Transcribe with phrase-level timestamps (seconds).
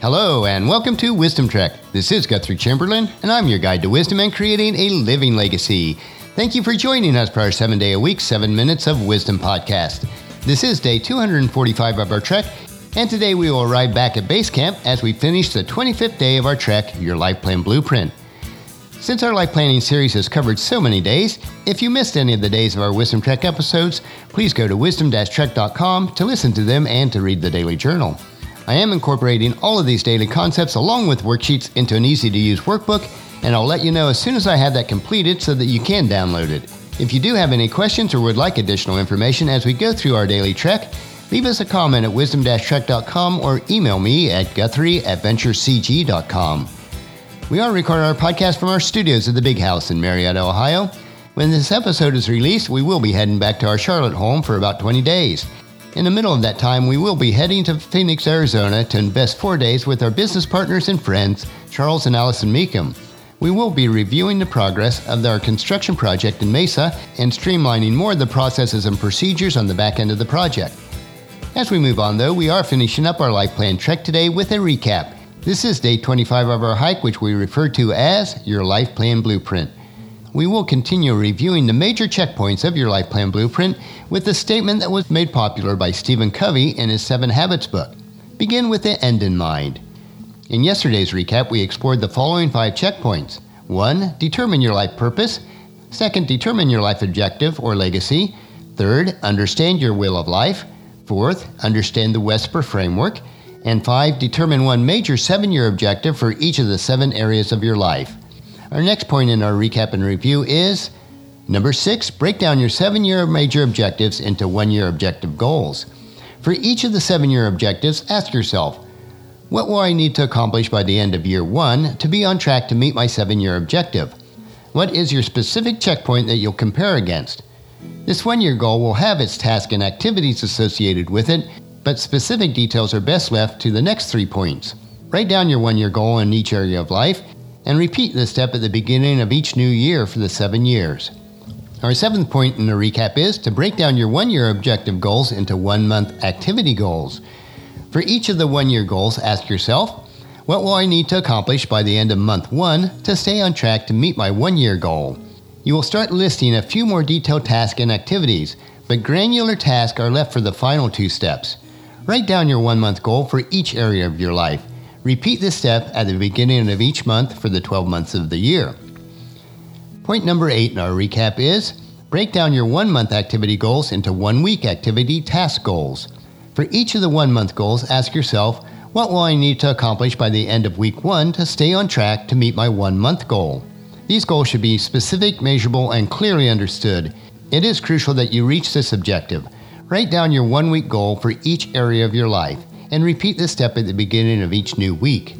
[0.00, 1.72] Hello, and welcome to Wisdom Trek.
[1.90, 5.94] This is Guthrie Chamberlain, and I'm your guide to wisdom and creating a living legacy.
[6.36, 9.40] Thank you for joining us for our seven day a week, seven minutes of wisdom
[9.40, 10.08] podcast.
[10.42, 12.44] This is day 245 of our trek,
[12.94, 16.36] and today we will arrive back at base camp as we finish the 25th day
[16.36, 18.12] of our trek, Your Life Plan Blueprint.
[19.00, 22.40] Since our life planning series has covered so many days, if you missed any of
[22.40, 26.86] the days of our Wisdom Trek episodes, please go to wisdom-trek.com to listen to them
[26.86, 28.16] and to read the daily journal.
[28.68, 32.36] I am incorporating all of these daily concepts along with worksheets into an easy to
[32.36, 33.08] use workbook,
[33.42, 35.80] and I'll let you know as soon as I have that completed so that you
[35.80, 36.64] can download it.
[37.00, 40.16] If you do have any questions or would like additional information as we go through
[40.16, 40.92] our daily trek,
[41.32, 46.68] leave us a comment at wisdom-trek.com or email me at guthrie at venturecg.com.
[47.48, 50.90] We are recording our podcast from our studios at the Big House in Marietta, Ohio.
[51.32, 54.58] When this episode is released, we will be heading back to our Charlotte home for
[54.58, 55.46] about 20 days.
[55.96, 59.38] In the middle of that time, we will be heading to Phoenix, Arizona to invest
[59.38, 62.94] four days with our business partners and friends, Charles and Allison Meekum.
[63.40, 68.12] We will be reviewing the progress of our construction project in Mesa and streamlining more
[68.12, 70.74] of the processes and procedures on the back end of the project.
[71.56, 74.52] As we move on, though, we are finishing up our life plan trek today with
[74.52, 75.16] a recap.
[75.40, 79.22] This is day 25 of our hike, which we refer to as your life plan
[79.22, 79.70] blueprint.
[80.38, 83.76] We will continue reviewing the major checkpoints of your life plan blueprint
[84.08, 87.92] with the statement that was made popular by Stephen Covey in his Seven Habits book.
[88.36, 89.80] Begin with the end in mind.
[90.48, 94.14] In yesterday's recap, we explored the following five checkpoints 1.
[94.20, 95.40] Determine your life purpose.
[95.90, 98.32] 2nd, determine your life objective or legacy.
[98.76, 100.64] 3rd, understand your will of life.
[101.06, 103.18] 4th, understand the WESPER framework.
[103.64, 107.64] And 5, determine one major seven year objective for each of the seven areas of
[107.64, 108.14] your life.
[108.70, 110.90] Our next point in our recap and review is
[111.48, 115.86] number six, break down your seven year major objectives into one year objective goals.
[116.42, 118.84] For each of the seven year objectives, ask yourself,
[119.48, 122.38] what will I need to accomplish by the end of year one to be on
[122.38, 124.12] track to meet my seven year objective?
[124.72, 127.42] What is your specific checkpoint that you'll compare against?
[128.04, 131.48] This one year goal will have its tasks and activities associated with it,
[131.84, 134.74] but specific details are best left to the next three points.
[135.08, 137.22] Write down your one year goal in each area of life
[137.68, 141.10] and repeat this step at the beginning of each new year for the seven years.
[141.82, 145.30] Our seventh point in the recap is to break down your one year objective goals
[145.30, 147.20] into one month activity goals.
[147.90, 150.10] For each of the one year goals, ask yourself,
[150.46, 153.52] what will I need to accomplish by the end of month one to stay on
[153.52, 155.18] track to meet my one year goal?
[155.62, 158.56] You will start listing a few more detailed tasks and activities,
[158.88, 161.58] but granular tasks are left for the final two steps.
[162.06, 164.62] Write down your one month goal for each area of your life
[165.08, 168.36] Repeat this step at the beginning of each month for the 12 months of the
[168.36, 168.74] year.
[170.02, 171.72] Point number eight in our recap is
[172.10, 176.08] break down your one month activity goals into one week activity task goals.
[176.54, 180.14] For each of the one month goals, ask yourself, what will I need to accomplish
[180.14, 183.26] by the end of week one to stay on track to meet my one month
[183.26, 183.64] goal?
[184.08, 187.14] These goals should be specific, measurable, and clearly understood.
[187.50, 189.46] It is crucial that you reach this objective.
[189.88, 193.52] Write down your one week goal for each area of your life and repeat this
[193.52, 195.36] step at the beginning of each new week.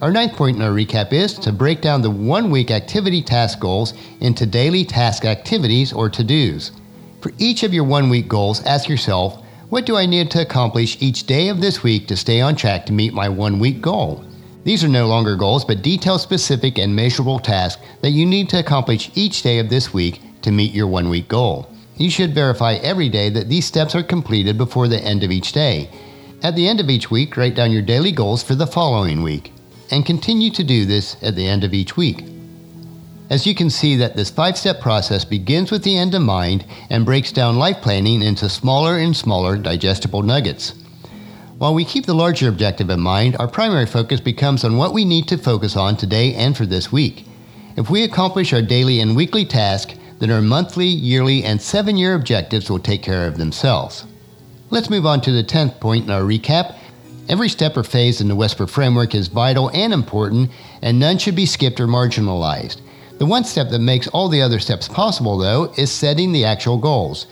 [0.00, 3.60] Our ninth point in our recap is to break down the one week activity task
[3.60, 6.72] goals into daily task activities or to dos.
[7.20, 11.00] For each of your one week goals, ask yourself, what do I need to accomplish
[11.00, 14.24] each day of this week to stay on track to meet my one week goal?
[14.64, 18.58] These are no longer goals, but detail specific and measurable tasks that you need to
[18.58, 21.68] accomplish each day of this week to meet your one week goal.
[21.96, 25.52] You should verify every day that these steps are completed before the end of each
[25.52, 25.88] day
[26.42, 29.52] at the end of each week, write down your daily goals for the following week,
[29.90, 32.24] and continue to do this at the end of each week.
[33.30, 37.06] As you can see that this five-step process begins with the end in mind and
[37.06, 40.74] breaks down life planning into smaller and smaller digestible nuggets.
[41.56, 45.04] While we keep the larger objective in mind, our primary focus becomes on what we
[45.04, 47.24] need to focus on today and for this week.
[47.76, 52.14] If we accomplish our daily and weekly tasks, then our monthly, yearly, and seven year
[52.14, 54.04] objectives will take care of themselves.
[54.72, 56.78] Let's move on to the 10th point in our recap.
[57.28, 61.36] Every step or phase in the WESPER framework is vital and important, and none should
[61.36, 62.80] be skipped or marginalized.
[63.18, 66.78] The one step that makes all the other steps possible, though, is setting the actual
[66.78, 67.26] goals.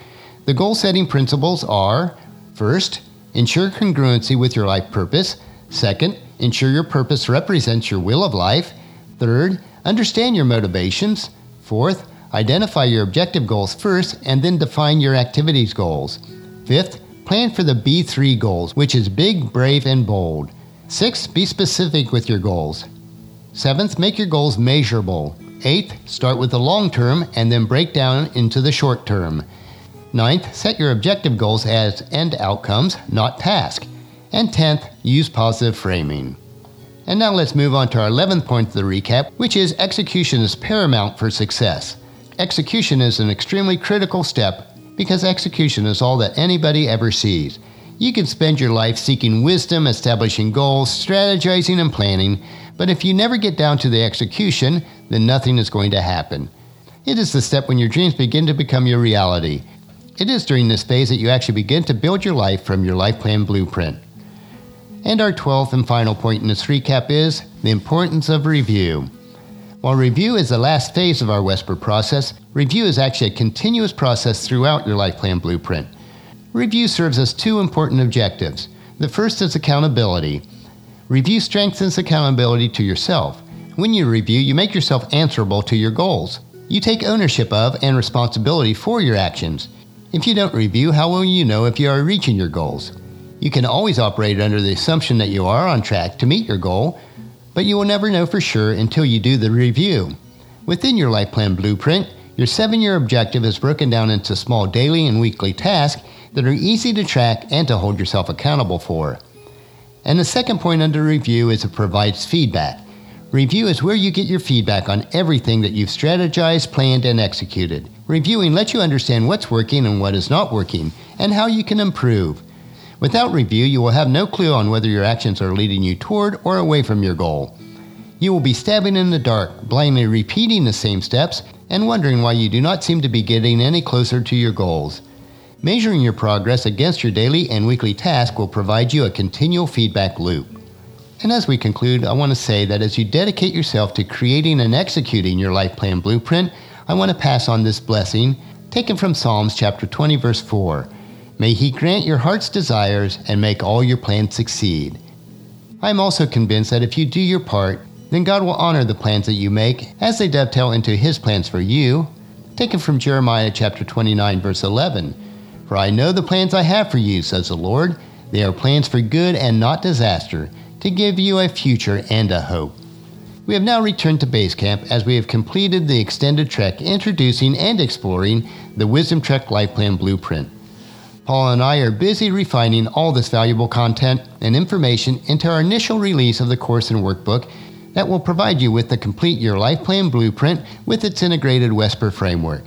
[0.45, 2.15] The goal setting principles are
[2.53, 3.01] first,
[3.33, 5.39] ensure congruency with your life purpose.
[5.71, 8.75] Second, ensure your purpose represents your will of life.
[9.19, 11.31] Third, understand your motivations.
[11.63, 16.19] Fourth, identify your objective goals first and then define your activities goals.
[16.67, 20.51] Fifth, Plan for the B3 goals, which is big, brave, and bold.
[20.89, 22.87] Sixth, be specific with your goals.
[23.53, 25.37] Seventh, make your goals measurable.
[25.63, 29.45] Eighth, start with the long term and then break down into the short term.
[30.13, 33.87] Ninth, set your objective goals as end outcomes, not task.
[34.33, 36.37] And tenth, use positive framing.
[37.07, 40.41] And now let's move on to our 11th point of the recap, which is execution
[40.41, 41.97] is paramount for success.
[42.39, 44.70] Execution is an extremely critical step
[45.01, 47.59] because execution is all that anybody ever sees.
[47.97, 52.43] You can spend your life seeking wisdom, establishing goals, strategizing, and planning,
[52.77, 56.51] but if you never get down to the execution, then nothing is going to happen.
[57.07, 59.63] It is the step when your dreams begin to become your reality.
[60.19, 62.95] It is during this phase that you actually begin to build your life from your
[62.95, 63.97] life plan blueprint.
[65.07, 69.09] And our 12th and final point in this recap is the importance of review.
[69.81, 73.95] While review is the last phase of our Wesper process, review is actually a continuous
[73.95, 75.89] process throughout your life plan blueprint.
[76.53, 78.69] Review serves us two important objectives.
[78.99, 80.43] The first is accountability.
[81.09, 83.41] Review strengthens accountability to yourself.
[83.77, 86.41] When you review, you make yourself answerable to your goals.
[86.69, 89.69] You take ownership of and responsibility for your actions.
[90.13, 92.93] If you don't review, how will you know if you are reaching your goals?
[93.39, 96.59] You can always operate under the assumption that you are on track to meet your
[96.59, 97.01] goal,
[97.55, 100.17] but you will never know for sure until you do the review.
[100.67, 105.07] Within your life plan blueprint, your seven year objective is broken down into small daily
[105.07, 106.03] and weekly tasks
[106.33, 109.19] that are easy to track and to hold yourself accountable for.
[110.05, 112.81] And the second point under review is it provides feedback.
[113.33, 117.89] Review is where you get your feedback on everything that you've strategized, planned, and executed.
[118.09, 121.79] Reviewing lets you understand what's working and what is not working, and how you can
[121.79, 122.43] improve.
[123.01, 126.39] Without review, you will have no clue on whether your actions are leading you toward
[126.45, 127.59] or away from your goal.
[128.19, 132.33] You will be stabbing in the dark, blindly repeating the same steps, and wondering why
[132.33, 135.01] you do not seem to be getting any closer to your goals.
[135.63, 140.19] Measuring your progress against your daily and weekly task will provide you a continual feedback
[140.19, 140.47] loop.
[141.23, 144.61] And as we conclude, I want to say that as you dedicate yourself to creating
[144.61, 146.53] and executing your life plan blueprint,
[146.87, 148.37] I want to pass on this blessing
[148.71, 150.87] taken from Psalms chapter 20 verse 4.
[151.41, 154.99] May He grant your heart's desires and make all your plans succeed.
[155.81, 158.95] I am also convinced that if you do your part, then God will honor the
[158.95, 162.09] plans that you make as they dovetail into His plans for you.
[162.57, 165.15] Taken from Jeremiah chapter 29, verse 11.
[165.67, 167.97] For I know the plans I have for you, says the Lord.
[168.33, 170.51] They are plans for good and not disaster,
[170.81, 172.77] to give you a future and a hope.
[173.47, 177.57] We have now returned to base camp as we have completed the extended trek introducing
[177.57, 178.47] and exploring
[178.77, 180.51] the Wisdom Trek Life Plan Blueprint.
[181.25, 185.99] Paul and I are busy refining all this valuable content and information into our initial
[185.99, 187.49] release of the course and workbook
[187.93, 192.11] that will provide you with the complete Your Life Plan blueprint with its integrated Wesper
[192.11, 192.63] framework.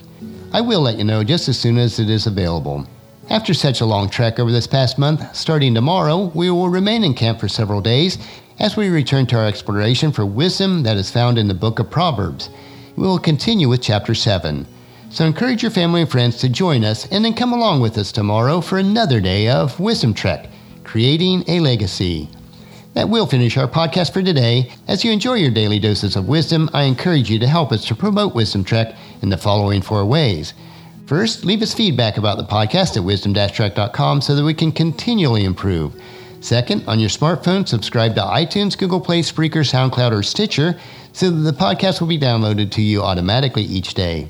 [0.54, 2.88] I will let you know just as soon as it is available.
[3.30, 7.14] After such a long trek over this past month, starting tomorrow, we will remain in
[7.14, 8.18] camp for several days
[8.60, 11.90] as we return to our exploration for wisdom that is found in the book of
[11.90, 12.50] Proverbs.
[12.96, 14.68] We will continue with chapter 7.
[15.14, 18.12] So encourage your family and friends to join us and then come along with us
[18.12, 20.50] tomorrow for another day of Wisdom Trek,
[20.84, 22.28] Creating a Legacy.
[22.96, 24.72] That will finish our podcast for today.
[24.88, 27.96] As you enjoy your daily doses of wisdom, I encourage you to help us to
[27.96, 30.56] promote Wisdom Trek in the following four ways.
[31.06, 35.94] First, leave us feedback about the podcast at wisdom-trek.com so that we can continually improve.
[36.42, 40.80] Second, on your smartphone, subscribe to iTunes, Google Play, Spreaker, SoundCloud, or Stitcher
[41.12, 44.28] so that the podcast will be downloaded to you automatically each day.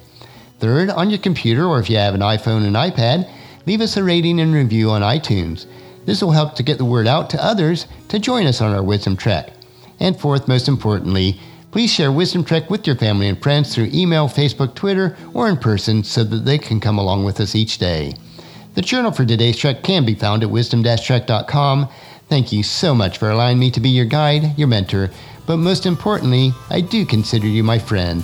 [0.63, 3.29] Third, on your computer or if you have an iPhone and iPad,
[3.65, 5.65] leave us a rating and review on iTunes.
[6.05, 8.81] This will help to get the word out to others to join us on our
[8.81, 9.51] Wisdom Trek.
[9.99, 11.37] And fourth, most importantly,
[11.71, 15.57] please share Wisdom Trek with your family and friends through email, Facebook, Twitter, or in
[15.57, 18.13] person so that they can come along with us each day.
[18.75, 21.89] The journal for today's trek can be found at wisdom-trek.com.
[22.29, 25.09] Thank you so much for allowing me to be your guide, your mentor,
[25.45, 28.23] but most importantly, I do consider you my friend